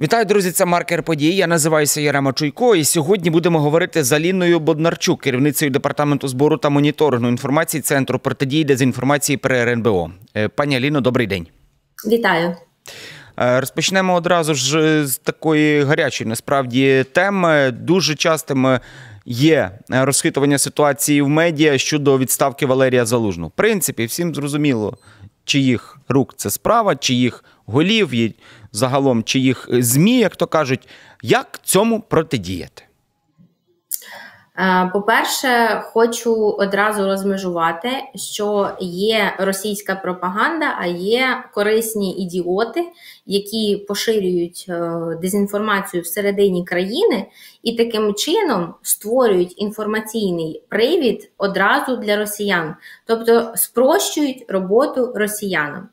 [0.00, 0.50] Вітаю, друзі!
[0.50, 1.34] Це маркер подій.
[1.34, 6.68] Я називаюся Ярема Чуйко, і сьогодні будемо говорити з Аліною Боднарчук, керівницею департаменту збору та
[6.68, 10.10] моніторингу інформації Центру протидії дезінформації при РНБО.
[10.36, 11.46] Е, пані Аліно, добрий день.
[12.06, 12.56] Вітаю.
[13.40, 17.70] Е, розпочнемо одразу ж з такої гарячої насправді теми.
[17.70, 18.78] Дуже частим
[19.26, 23.48] є розхитування ситуації в медіа щодо відставки Валерія Залужного.
[23.48, 24.98] В принципі, всім зрозуміло,
[25.44, 28.14] чиїх рук це справа, чиїх голів,
[28.76, 30.88] загалом чиїх змі, як то кажуть,
[31.22, 32.82] як цьому протидіяти?
[34.58, 42.84] Е, по-перше, хочу одразу розмежувати, що є російська пропаганда, а є корисні ідіоти,
[43.26, 47.26] які поширюють е, дезінформацію всередині країни
[47.62, 52.74] і таким чином створюють інформаційний привід одразу для росіян,
[53.06, 55.88] тобто спрощують роботу росіянам.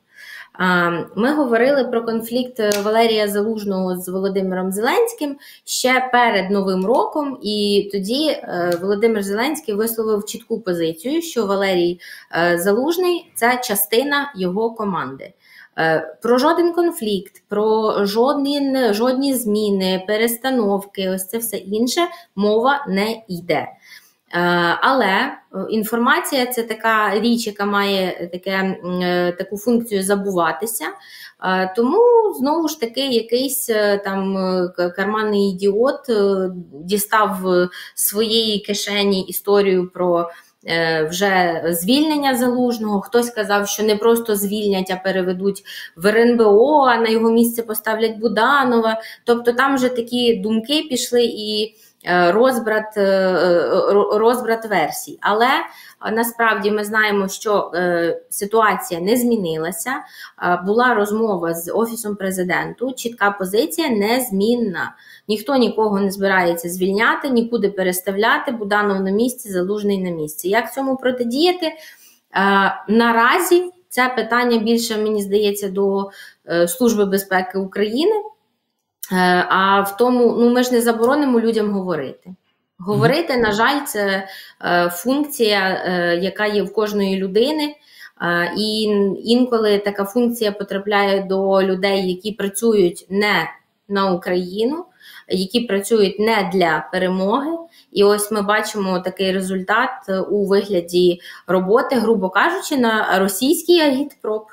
[1.16, 8.28] Ми говорили про конфлікт Валерія Залужного з Володимиром Зеленським ще перед Новим роком, і тоді
[8.28, 12.00] е, Володимир Зеленський висловив чітку позицію, що Валерій
[12.36, 15.32] е, Залужний це частина його команди.
[15.78, 22.00] Е, про жоден конфлікт, про жодні жодні зміни, перестановки, ось це все інше
[22.36, 23.68] мова не йде.
[24.34, 24.38] Е,
[24.80, 25.36] але е,
[25.70, 30.84] інформація це така річ, яка має таке, е, таку функцію забуватися.
[31.76, 31.98] Тому
[32.38, 33.66] знову ж таки якийсь
[34.04, 34.36] там
[34.96, 36.00] карманний ідіот
[36.72, 37.38] дістав
[37.94, 40.30] своєї кишені історію про.
[41.10, 45.62] Вже звільнення залужного, хтось казав, що не просто звільнять, а переведуть
[45.96, 49.00] в РНБО, а на його місце поставлять Буданова.
[49.24, 51.74] Тобто там вже такі думки пішли, і
[52.06, 55.18] розбрат е, е, розбрат версій.
[55.20, 55.48] Але
[56.12, 57.72] насправді ми знаємо, що
[58.30, 59.90] ситуація не змінилася.
[60.66, 64.94] Була розмова з Офісом президенту, чітка позиція незмінна.
[65.28, 68.52] Ніхто нікого не збирається звільняти, нікуди переставляти.
[68.52, 70.48] Буданов на місці, залужний на місці.
[70.48, 71.72] Як цьому протидіяти?
[72.88, 76.10] Наразі це питання більше, мені здається, до
[76.66, 78.22] Служби безпеки України.
[79.12, 82.34] Е, а в тому, ну ми ж не заборонимо людям говорити.
[82.78, 84.28] Говорити, на жаль, це
[84.64, 87.74] е, функція, е, яка є в кожної людини.
[88.58, 88.82] І
[89.24, 93.50] інколи така функція потрапляє до людей, які працюють не
[93.88, 94.84] на Україну,
[95.28, 97.50] які працюють не для перемоги.
[97.92, 99.90] І ось ми бачимо такий результат
[100.30, 104.44] у вигляді роботи, грубо кажучи, на російський агітпроп.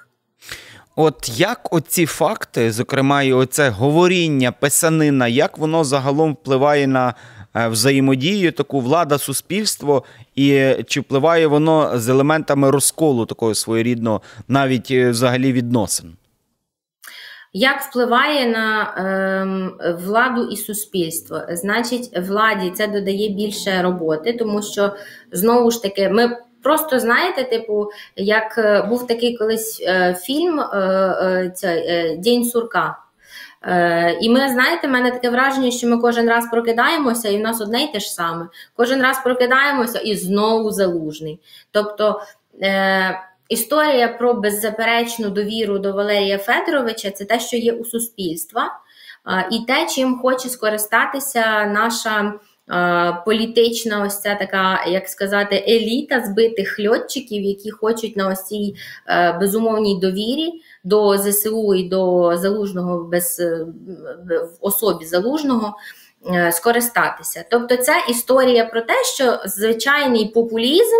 [0.96, 7.14] От як оці факти, зокрема, і оце говоріння, писанина, як воно загалом впливає на
[7.56, 10.04] е, взаємодію, таку влада, суспільство,
[10.36, 16.14] і чи впливає воно з елементами розколу такого своєрідного, навіть е, взагалі відносин?
[17.54, 21.42] Як впливає на е, владу і суспільство?
[21.50, 24.96] Значить, владі це додає більше роботи, тому що
[25.32, 26.38] знову ж таки ми.
[26.64, 32.98] Просто знаєте, типу, як е, був такий колись е, фільм е, День сурка.
[34.22, 37.62] І ми, знаєте, в мене таке враження, що ми кожен раз прокидаємося, і в нас
[37.62, 38.48] одне й те ж саме.
[38.76, 41.40] Кожен раз прокидаємося і знову залужний.
[41.72, 42.22] Тобто
[42.62, 48.80] е, історія про беззаперечну довіру до Валерія Федоровича це те, що є у суспільства,
[49.28, 52.34] е, і те, чим хоче скористатися наша.
[53.26, 58.76] Політична, ось ця така, як сказати, еліта збитих льотчиків, які хочуть на ось цій
[59.08, 60.52] е, безумовній довірі
[60.84, 63.66] до ЗСУ і до залужного без е,
[64.30, 65.76] в особі залужного
[66.52, 67.46] скористатися.
[67.52, 70.98] Тобто, це історія про те, що звичайний популізм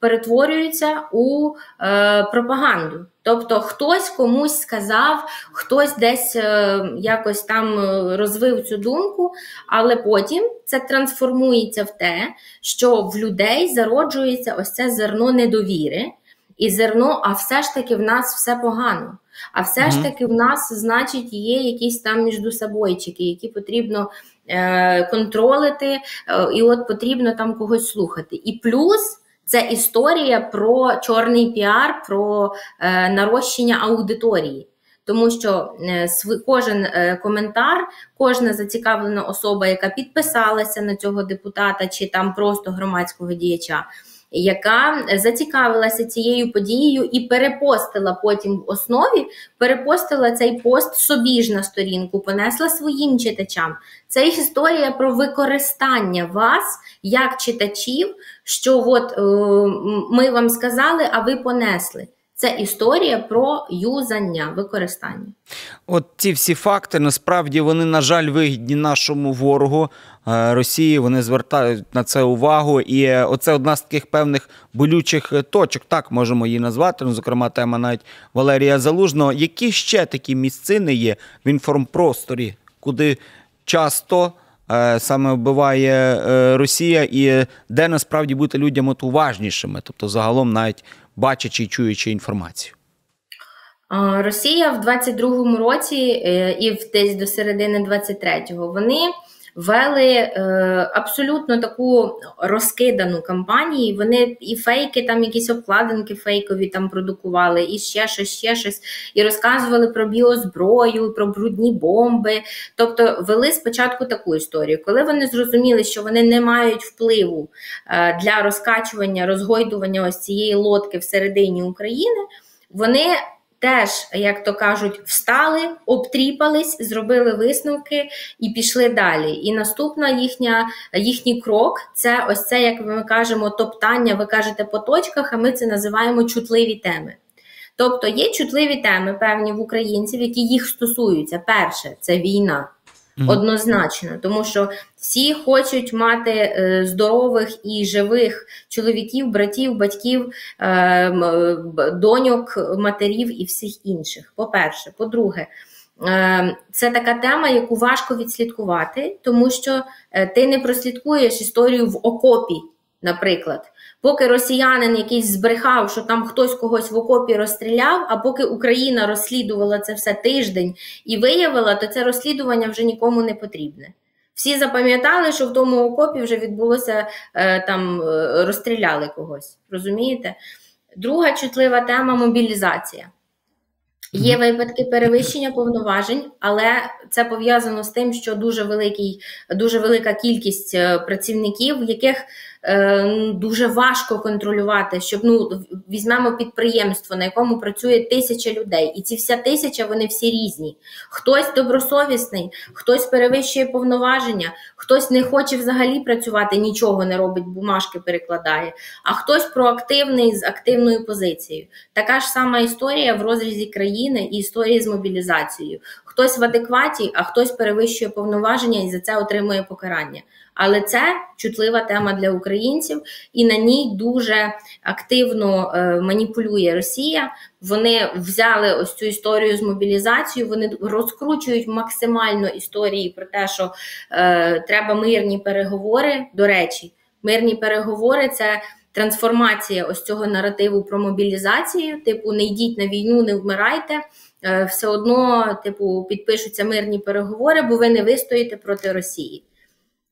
[0.00, 3.06] перетворюється у е, пропаганду.
[3.22, 9.32] Тобто хтось комусь сказав, хтось десь е, якось там е, розвив цю думку,
[9.68, 16.04] але потім це трансформується в те, що в людей зароджується ось це зерно недовіри.
[16.56, 19.18] І зерно, а все ж таки в нас все погано.
[19.52, 19.90] А все mm-hmm.
[19.90, 24.33] ж таки в нас, значить, є якісь там міжсобойчики, які потрібно Е,
[25.10, 26.00] контролити, е,
[26.54, 28.40] і от потрібно там когось слухати.
[28.44, 29.20] І плюс.
[29.46, 34.68] Це історія про чорний піар, про е, нарощення аудиторії.
[35.04, 36.08] Тому що е,
[36.46, 37.88] кожен е, коментар,
[38.18, 43.86] кожна зацікавлена особа, яка підписалася на цього депутата чи там просто громадського діяча,
[44.42, 49.26] яка зацікавилася цією подією і перепостила потім в основі,
[49.58, 53.76] перепостила цей пост собі ж на сторінку, понесла своїм читачам.
[54.08, 58.14] Це історія про використання вас як читачів,
[58.44, 59.20] що от е,
[60.10, 62.06] ми вам сказали, а ви понесли.
[62.36, 65.26] Це історія про юзання, використання.
[65.86, 69.90] От ці всі факти насправді вони, на жаль, вигідні нашому ворогу
[70.28, 70.98] е, Росії.
[70.98, 72.80] Вони звертають на це увагу.
[72.80, 75.82] І оце одна з таких певних болючих точок.
[75.88, 77.04] Так можемо її назвати.
[77.04, 78.04] Ну, зокрема, тема навіть
[78.34, 79.32] Валерія Залужного.
[79.32, 81.16] Які ще такі місцини є
[81.46, 83.18] в інформпросторі, куди
[83.64, 84.32] часто.
[84.72, 90.84] Е, саме вбиває е, Росія, і де насправді бути людям от уважнішими, тобто загалом навіть
[91.16, 92.74] бачачи і чуючи інформацію.
[94.18, 95.96] Росія в 22-му році
[96.60, 99.10] і і десь до середини 23-го вони
[99.54, 100.40] вели е,
[100.94, 103.96] абсолютно таку розкидану кампанію.
[103.96, 108.80] Вони і фейки, там якісь обкладинки фейкові там продукували, і ще щось, ще щось,
[109.14, 112.42] і розказували про біозброю, про брудні бомби.
[112.76, 114.84] Тобто вели спочатку таку історію.
[114.84, 117.48] Коли вони зрозуміли, що вони не мають впливу
[117.86, 122.20] е, для розкачування, розгойдування ось цієї лодки всередині України,
[122.70, 123.04] вони
[123.64, 128.08] теж, як то кажуть, встали, обтріпались, зробили висновки
[128.38, 129.34] і пішли далі.
[129.34, 134.78] І наступна їхня, їхній крок це ось це, як ми кажемо, топтання, ви кажете по
[134.78, 137.14] точках, а ми це називаємо чутливі теми.
[137.76, 141.38] Тобто є чутливі теми певні в українців, які їх стосуються.
[141.38, 142.68] Перше це війна.
[143.28, 151.10] Однозначно, тому що всі хочуть мати е, здорових і живих чоловіків, братів, батьків, е,
[151.92, 154.32] доньок, матерів і всіх інших.
[154.36, 155.46] По-перше, по-друге,
[156.06, 159.82] е, це така тема, яку важко відслідкувати, тому що
[160.34, 162.54] ти не прослідкуєш історію в окопі,
[163.02, 163.72] наприклад.
[164.04, 169.78] Поки росіянин якийсь збрехав, що там хтось когось в окопі розстріляв, а поки Україна розслідувала
[169.78, 170.74] це все тиждень
[171.04, 173.88] і виявила, то це розслідування вже нікому не потрібне.
[174.34, 179.58] Всі запам'ятали, що в тому окопі вже відбулося е, там е, розстріляли когось.
[179.70, 180.34] Розумієте?
[180.96, 183.08] Друга чутлива тема мобілізація.
[184.16, 186.72] Є випадки перевищення повноважень, але
[187.10, 189.20] це пов'язано з тим, що дуже великий,
[189.50, 192.16] дуже велика кількість е, працівників, яких
[193.34, 195.50] дуже важко контролювати, щоб ну
[195.90, 200.76] візьмемо підприємство, на якому працює тисяча людей, і ці вся тисяча вони всі різні.
[201.10, 208.74] Хтось добросовісний, хтось перевищує повноваження, хтось не хоче взагалі працювати, нічого не робить, бумажки перекладає,
[209.04, 211.66] а хтось проактивний з активною позицією.
[211.92, 215.80] Така ж сама історія в розрізі країни і історії з мобілізацією.
[216.04, 220.22] Хтось в адекваті, а хтось перевищує повноваження і за це отримує покарання.
[220.54, 221.02] Але це
[221.36, 223.02] чутлива тема для українців,
[223.32, 224.52] і на ній дуже
[224.82, 227.34] активно е, маніпулює Росія.
[227.60, 230.50] Вони взяли ось цю історію з мобілізацією.
[230.50, 233.72] Вони розкручують максимально історії про те, що
[234.10, 236.26] е, треба мирні переговори.
[236.34, 236.92] До речі,
[237.22, 238.62] мирні переговори це.
[238.92, 244.00] Трансформація ось цього наративу про мобілізацію, типу, не йдіть на війну, не вмирайте.
[244.44, 249.42] Е, все одно, типу, підпишуться мирні переговори, бо ви не вистоїте проти Росії.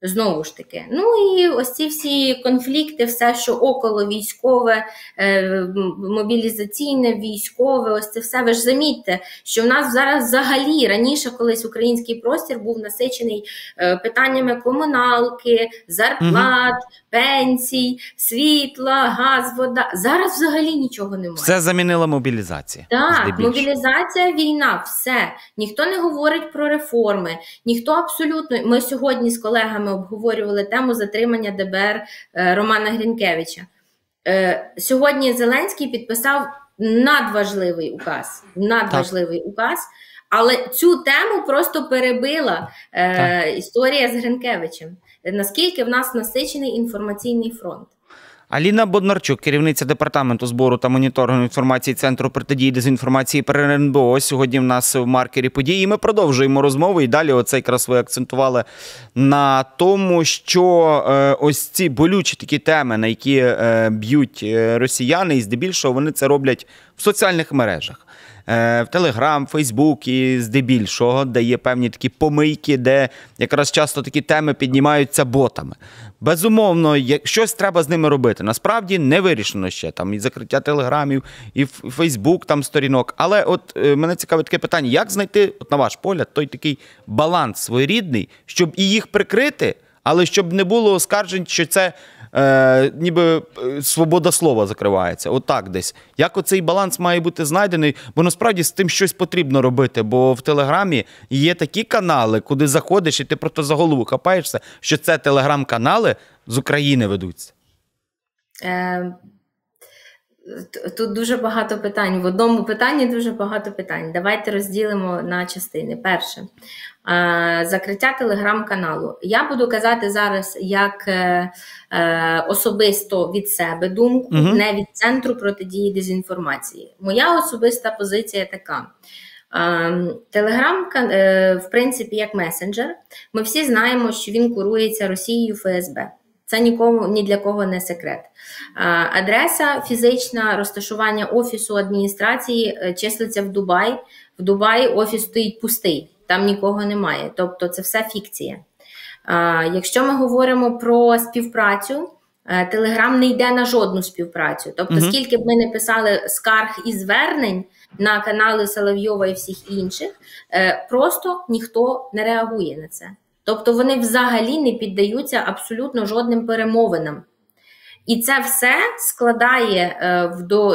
[0.04, 1.02] Знову ж таки, ну
[1.38, 4.86] і ось ці всі конфлікти, все, що около військове,
[5.18, 5.66] е,
[5.98, 8.42] мобілізаційне, військове, ось це все.
[8.42, 13.44] Ви ж замітьте, що в нас зараз взагалі раніше колись український простір був насичений
[13.78, 17.00] е, питаннями комуналки, зарплат, угу.
[17.10, 19.90] пенсій, світла, газ, вода.
[19.94, 21.34] Зараз взагалі нічого немає.
[21.34, 22.86] Все замінила мобілізація.
[22.90, 25.32] Так, мобілізація, війна, все.
[25.56, 28.58] Ніхто не говорить про реформи, ніхто абсолютно.
[28.64, 32.02] Ми сьогодні з колегами обговорювали тему затримання ДБР
[32.34, 33.62] е, Романа Грінкевича.
[34.28, 36.46] Е, сьогодні Зеленський підписав
[36.78, 38.44] надважливий указ.
[38.56, 39.48] Надважливий так.
[39.48, 39.78] указ.
[40.30, 44.96] Але цю тему просто перебила е, історія з Гринкевичем.
[45.24, 47.88] Наскільки в нас насичений інформаційний фронт?
[48.52, 54.20] Аліна Боднарчук, керівниця департаменту збору та моніторингу інформації Центру протидії дезінформації при РНБО.
[54.20, 55.86] Сьогодні в нас в маркері події.
[55.86, 57.32] Ми продовжуємо розмову і далі.
[57.32, 58.64] Оце якраз ви акцентували
[59.14, 60.64] на тому, що
[61.08, 66.12] е, ось ці болючі такі теми, на які е, б'ють е, росіяни, і здебільшого вони
[66.12, 66.66] це роблять
[66.96, 68.06] в соціальних мережах.
[68.46, 73.08] В Телеграм, Фейсбук і здебільшого, де є певні такі помийки, де
[73.38, 75.74] якраз часто такі теми піднімаються ботами.
[76.20, 78.44] Безумовно, щось треба з ними робити.
[78.44, 81.22] Насправді не вирішено ще там і закриття телеграмів,
[81.54, 83.14] і Фейсбук там сторінок.
[83.16, 86.78] Але от е, мене цікавить таке питання: як знайти, от на ваш погляд, той такий
[87.06, 91.92] баланс своєрідний, щоб і їх прикрити, але щоб не було оскаржень, що це
[92.34, 95.30] е, ніби е, свобода слова закривається.
[95.30, 95.94] Отак десь.
[96.16, 97.96] Як оцей баланс має бути знайдений?
[98.16, 100.02] Бо насправді з тим щось потрібно робити.
[100.02, 104.96] Бо в Телеграмі є такі канали, куди заходиш, і ти просто за голову хапаєшся, що
[104.96, 107.52] це телеграм-канали з України ведуться.
[108.64, 109.14] Е,
[110.96, 112.22] Тут дуже багато питань.
[112.22, 114.12] В одному питанні дуже багато питань.
[114.12, 115.96] Давайте розділимо на частини.
[115.96, 116.40] Перше,
[117.70, 119.18] закриття телеграм-каналу.
[119.22, 121.50] Я буду казати зараз як е,
[121.90, 124.48] е, особисто від себе думку, угу.
[124.48, 126.94] не від центру протидії дезінформації.
[127.00, 128.86] Моя особиста позиція така.
[130.30, 132.96] Телеграм, е, в принципі, як месенджер.
[133.32, 136.10] Ми всі знаємо, що він курується Росією ФСБ.
[136.52, 138.20] Це нікому ні для кого не секрет.
[139.12, 144.02] Адреса фізична розташування офісу адміністрації е, числиться в Дубай.
[144.38, 147.30] В Дубаї офіс стоїть пустий, там нікого немає.
[147.36, 148.58] Тобто це все фікція.
[149.74, 152.10] Якщо ми говоримо про співпрацю,
[152.70, 154.72] Телеграм не йде на жодну співпрацю.
[154.76, 155.04] Тобто, угу.
[155.06, 157.64] скільки б ми не писали скарг і звернень
[157.98, 160.10] на канали Соловйова і всіх інших,
[160.50, 163.10] е, просто ніхто не реагує на це.
[163.44, 167.22] Тобто вони взагалі не піддаються абсолютно жодним перемовинам.
[168.06, 170.28] І це все складає е,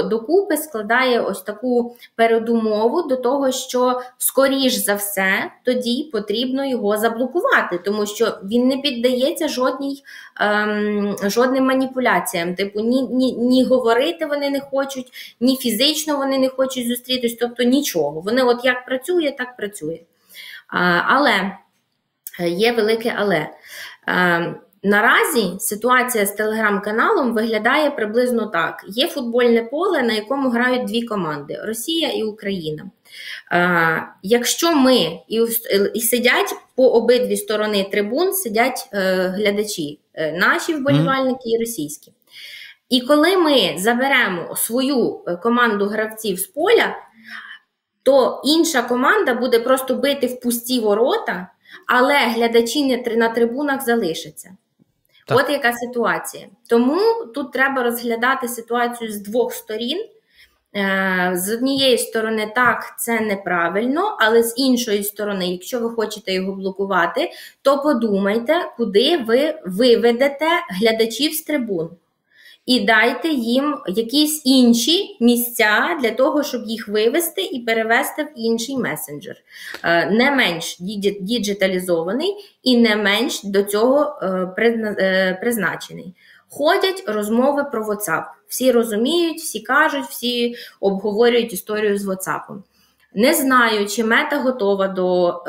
[0.03, 7.77] докупи, складає ось таку передумову до того, що скоріш за все тоді потрібно його заблокувати,
[7.77, 10.03] тому що він не піддається жодній
[10.39, 12.55] ем, жодним маніпуляціям.
[12.55, 17.63] Типу, ні, ні, ні говорити вони не хочуть, ні фізично вони не хочуть зустрітись, тобто
[17.63, 18.21] нічого.
[18.21, 19.99] Вони, от як працює, так працює.
[20.67, 21.51] А, але
[22.39, 23.49] є велике але.
[24.07, 31.01] Ем, Наразі ситуація з телеграм-каналом виглядає приблизно так: є футбольне поле, на якому грають дві
[31.01, 32.91] команди Росія і Україна.
[33.51, 35.19] Е, Якщо ми
[35.93, 42.13] і сидять по обидві сторони трибун, сидять е, глядачі, е, наші вболівальники і російські.
[42.89, 46.95] І коли ми заберемо свою е, команду гравців з поля,
[48.03, 51.47] то інша команда буде просто бити в пусті ворота,
[51.87, 54.49] але глядачі на трибунах залишаться.
[55.25, 55.37] Так.
[55.37, 56.47] От яка ситуація.
[56.69, 56.99] Тому
[57.35, 60.07] тут треба розглядати ситуацію з двох сторін.
[60.75, 66.53] Е, з однієї сторони, так, це неправильно, але з іншої сторони, якщо ви хочете його
[66.53, 70.47] блокувати, то подумайте, куди ви виведете
[70.81, 71.89] глядачів з трибун
[72.67, 78.77] і дайте їм якісь інші місця для того, щоб їх вивести і перевести в інший
[78.77, 79.35] месенджер,
[79.83, 80.77] е, не менш
[81.19, 84.27] діджиталізований і не менш до цього е,
[84.63, 86.15] е, призначений.
[86.49, 88.23] Ходять розмови про WhatsApp.
[88.47, 92.61] Всі розуміють, всі кажуть, всі обговорюють історію з WhatsApp.
[93.13, 95.43] Не знаю, чи мета готова до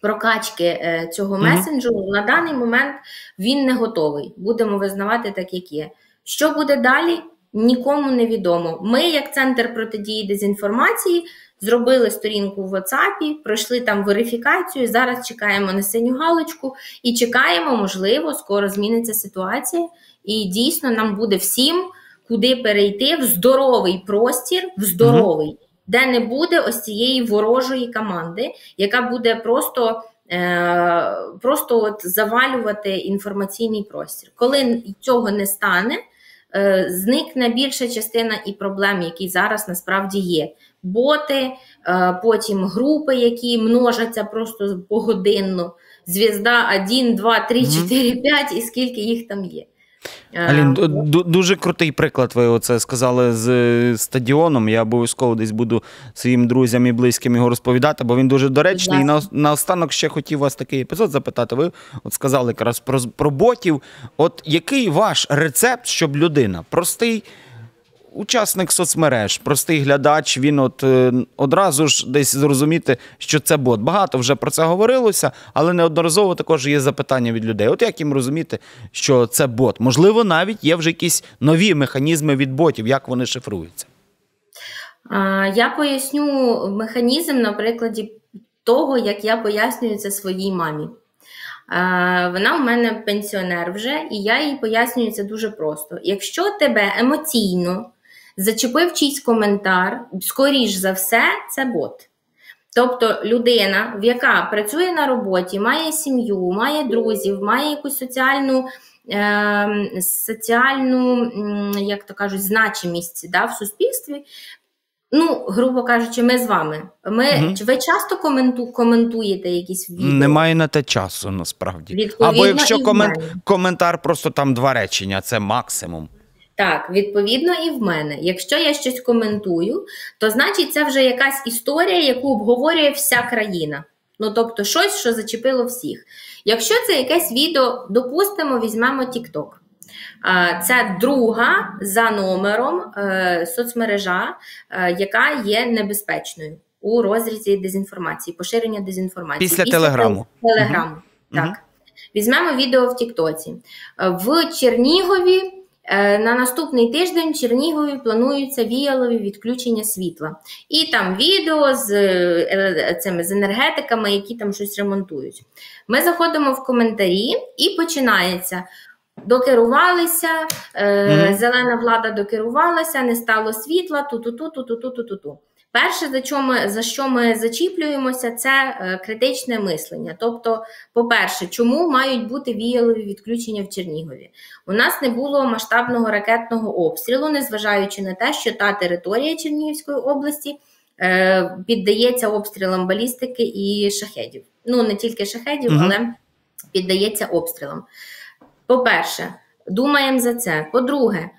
[0.00, 0.80] прокачки
[1.12, 1.56] цього mm-hmm.
[1.56, 2.06] месенджеру.
[2.08, 2.96] На даний момент
[3.38, 4.34] він не готовий.
[4.36, 5.90] Будемо визнавати так, як є.
[6.28, 7.20] Що буде далі?
[7.52, 8.80] Нікому не відомо.
[8.82, 11.24] Ми, як центр протидії дезінформації,
[11.60, 14.88] зробили сторінку в WhatsApp, пройшли там верифікацію.
[14.88, 19.88] Зараз чекаємо на синю галочку і чекаємо, можливо, скоро зміниться ситуація.
[20.24, 21.84] І дійсно нам буде всім
[22.28, 25.56] куди перейти в здоровий простір, в здоровий, mm
[25.88, 30.02] де не буде ось цієї ворожої команди, яка буде просто.
[30.32, 34.30] Е, просто от завалювати інформаційний простір.
[34.34, 35.98] Коли цього не стане,
[36.88, 40.52] зникне більша частина і проблем, які зараз насправді є.
[40.82, 41.50] Боти,
[41.86, 45.74] е, потім групи, які множаться просто погодинно.
[46.06, 49.64] Звізда 1, 2, 3, 4, 5 і скільки їх там є.
[50.32, 50.74] Е, Алін,
[51.26, 52.32] дуже крутий приклад.
[52.34, 54.68] Ви оце сказали з стадіоном.
[54.68, 55.82] Я обов'язково десь буду
[56.14, 59.00] своїм друзям і близьким його розповідати, бо він дуже доречний.
[59.00, 61.54] І наостанок ще хотів вас такий епізод запитати.
[61.54, 61.72] Ви
[62.04, 63.82] от сказали якраз про, про ботів.
[64.16, 67.22] От який ваш рецепт, щоб людина простий
[68.16, 73.80] учасник соцмереж, простий глядач, він от е, одразу ж десь зрозуміти, що це бот.
[73.80, 77.68] Багато вже про це говорилося, але неодноразово також є запитання від людей.
[77.68, 78.58] От як їм розуміти,
[78.92, 79.80] що це бот?
[79.80, 83.86] Можливо, навіть є вже якісь нові механізми від ботів, як вони шифруються.
[85.54, 88.12] Я поясню механізм на прикладі
[88.64, 90.88] того, як я пояснюю це своїй мамі.
[92.32, 95.98] Вона в мене пенсіонер вже, і я їй пояснюю це дуже просто.
[96.02, 97.90] Якщо тебе емоційно
[98.36, 102.08] зачепив чийсь коментар, скоріш за все, це бот.
[102.76, 108.66] Тобто людина, в яка працює на роботі, має сім'ю, має друзів, має якусь соціальну
[109.10, 111.30] е, соціальну,
[111.78, 114.24] як то кажуть, значимість да, в суспільстві.
[115.12, 116.82] Ну, грубо кажучи, ми з вами.
[117.04, 117.54] Ми угу.
[117.60, 120.06] ви часто коменту, коментуєте якісь відео?
[120.06, 121.94] Немає на те часу, насправді.
[121.94, 126.08] Відповідно, Або якщо комент, коментар, просто там два речення, це максимум.
[126.56, 128.16] Так, відповідно, і в мене.
[128.20, 129.86] Якщо я щось коментую,
[130.18, 133.84] то значить це вже якась історія, яку обговорює вся країна.
[134.18, 136.04] Ну, тобто, щось, що зачепило всіх.
[136.44, 139.48] Якщо це якесь відео, допустимо, візьмемо TikTok.
[140.66, 144.36] Це друга за номером е, соцмережа,
[144.70, 149.48] е, яка є небезпечною у розрізі дезінформації, поширення дезінформації.
[149.48, 150.26] Після Телеграму.
[150.42, 150.96] Телеграму.
[151.32, 151.44] Так.
[151.44, 151.54] Мгм.
[152.16, 153.54] Візьмемо відео в Тіктоці.
[154.00, 155.55] Е, В Чернігові
[156.18, 160.36] на наступний тиждень в Чернігові плануються віялові відключення світла.
[160.68, 165.42] І там відео з, е, цими, з енергетиками, які там щось ремонтують.
[165.88, 168.64] Ми заходимо в коментарі і починається.
[169.26, 170.28] Докерувалися,
[170.74, 171.34] е, Мгм.
[171.34, 175.38] зелена влада докерувалася, не стало світла, ту-ту-ту, ту-ту-ту, ту-ту-ту.
[175.76, 180.16] Перше, за що ми, за що ми зачіплюємося, це е, критичне мислення.
[180.20, 184.30] Тобто, по-перше, чому мають бути віялові відключення в Чернігові?
[184.66, 190.58] У нас не було масштабного ракетного обстрілу, незважаючи на те, що та територія Чернігівської області
[191.00, 194.44] е, піддається обстрілам балістики і шахедів.
[194.66, 195.82] Ну, не тільки шахедів, Мгм.
[195.84, 196.14] але
[196.72, 197.84] піддається обстрілам.
[198.66, 199.34] По-перше,
[199.66, 200.66] думаємо за це.
[200.72, 201.30] По-друге,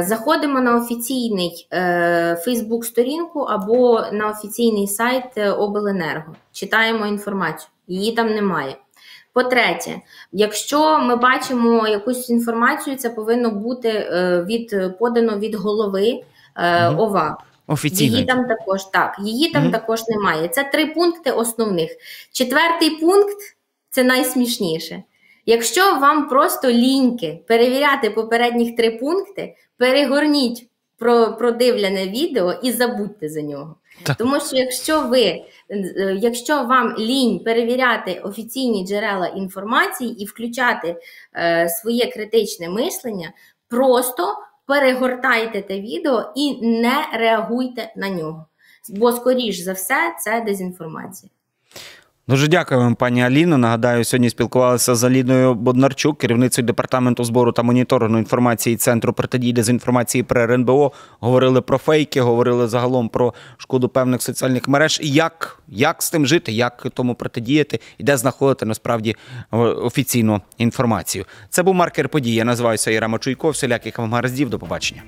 [0.00, 7.68] заходимо на офіційний е, Фейсбук-сторінку або на офіційний сайт е, Обленерго, читаємо інформацію.
[7.88, 8.76] Її там немає.
[9.32, 10.00] По-третє,
[10.32, 16.20] якщо ми бачимо якусь інформацію, це повинно бути е, від подано від голови
[16.56, 17.38] е, ОВА.
[17.66, 18.12] Офіційно.
[18.12, 19.72] Її там також так, її там Мгм.
[19.72, 20.48] також немає.
[20.48, 21.90] Це три пункти основних.
[22.32, 23.36] Четвертий пункт
[23.90, 25.02] це найсмішніше.
[25.46, 30.68] Якщо вам просто ліньки перевіряти попередніх три пункти, перегорніть
[30.98, 33.76] про продивлене відео і забудьте за нього.
[34.02, 34.16] Так.
[34.16, 35.46] Тому що якщо ви, е,
[36.20, 40.96] якщо вам лінь перевіряти офіційні джерела інформації і включати
[41.36, 43.32] е, своє критичне мислення,
[43.68, 48.46] просто перегортайте те відео і не реагуйте на нього.
[48.88, 51.30] Бо, скоріш за все, це дезінформація.
[52.28, 53.58] Дуже дякую вам, пані Аліно.
[53.58, 60.22] Нагадаю, сьогодні спілкувалися з Аліною Боднарчук, керівницею департаменту збору та моніторингу інформації Центру протидії дезінформації
[60.22, 60.92] при РНБО.
[61.20, 65.00] Говорили про фейки, говорили загалом про шкоду певних соціальних мереж.
[65.02, 69.16] І як, як з тим жити, як тому протидіяти і де знаходити насправді
[69.52, 71.24] е, офіційну інформацію.
[71.50, 72.34] Це був маркер події.
[72.34, 73.50] Я називаюся Єрема Чуйко.
[73.50, 74.50] Всіляких вам гараздів.
[74.50, 75.02] До побачення.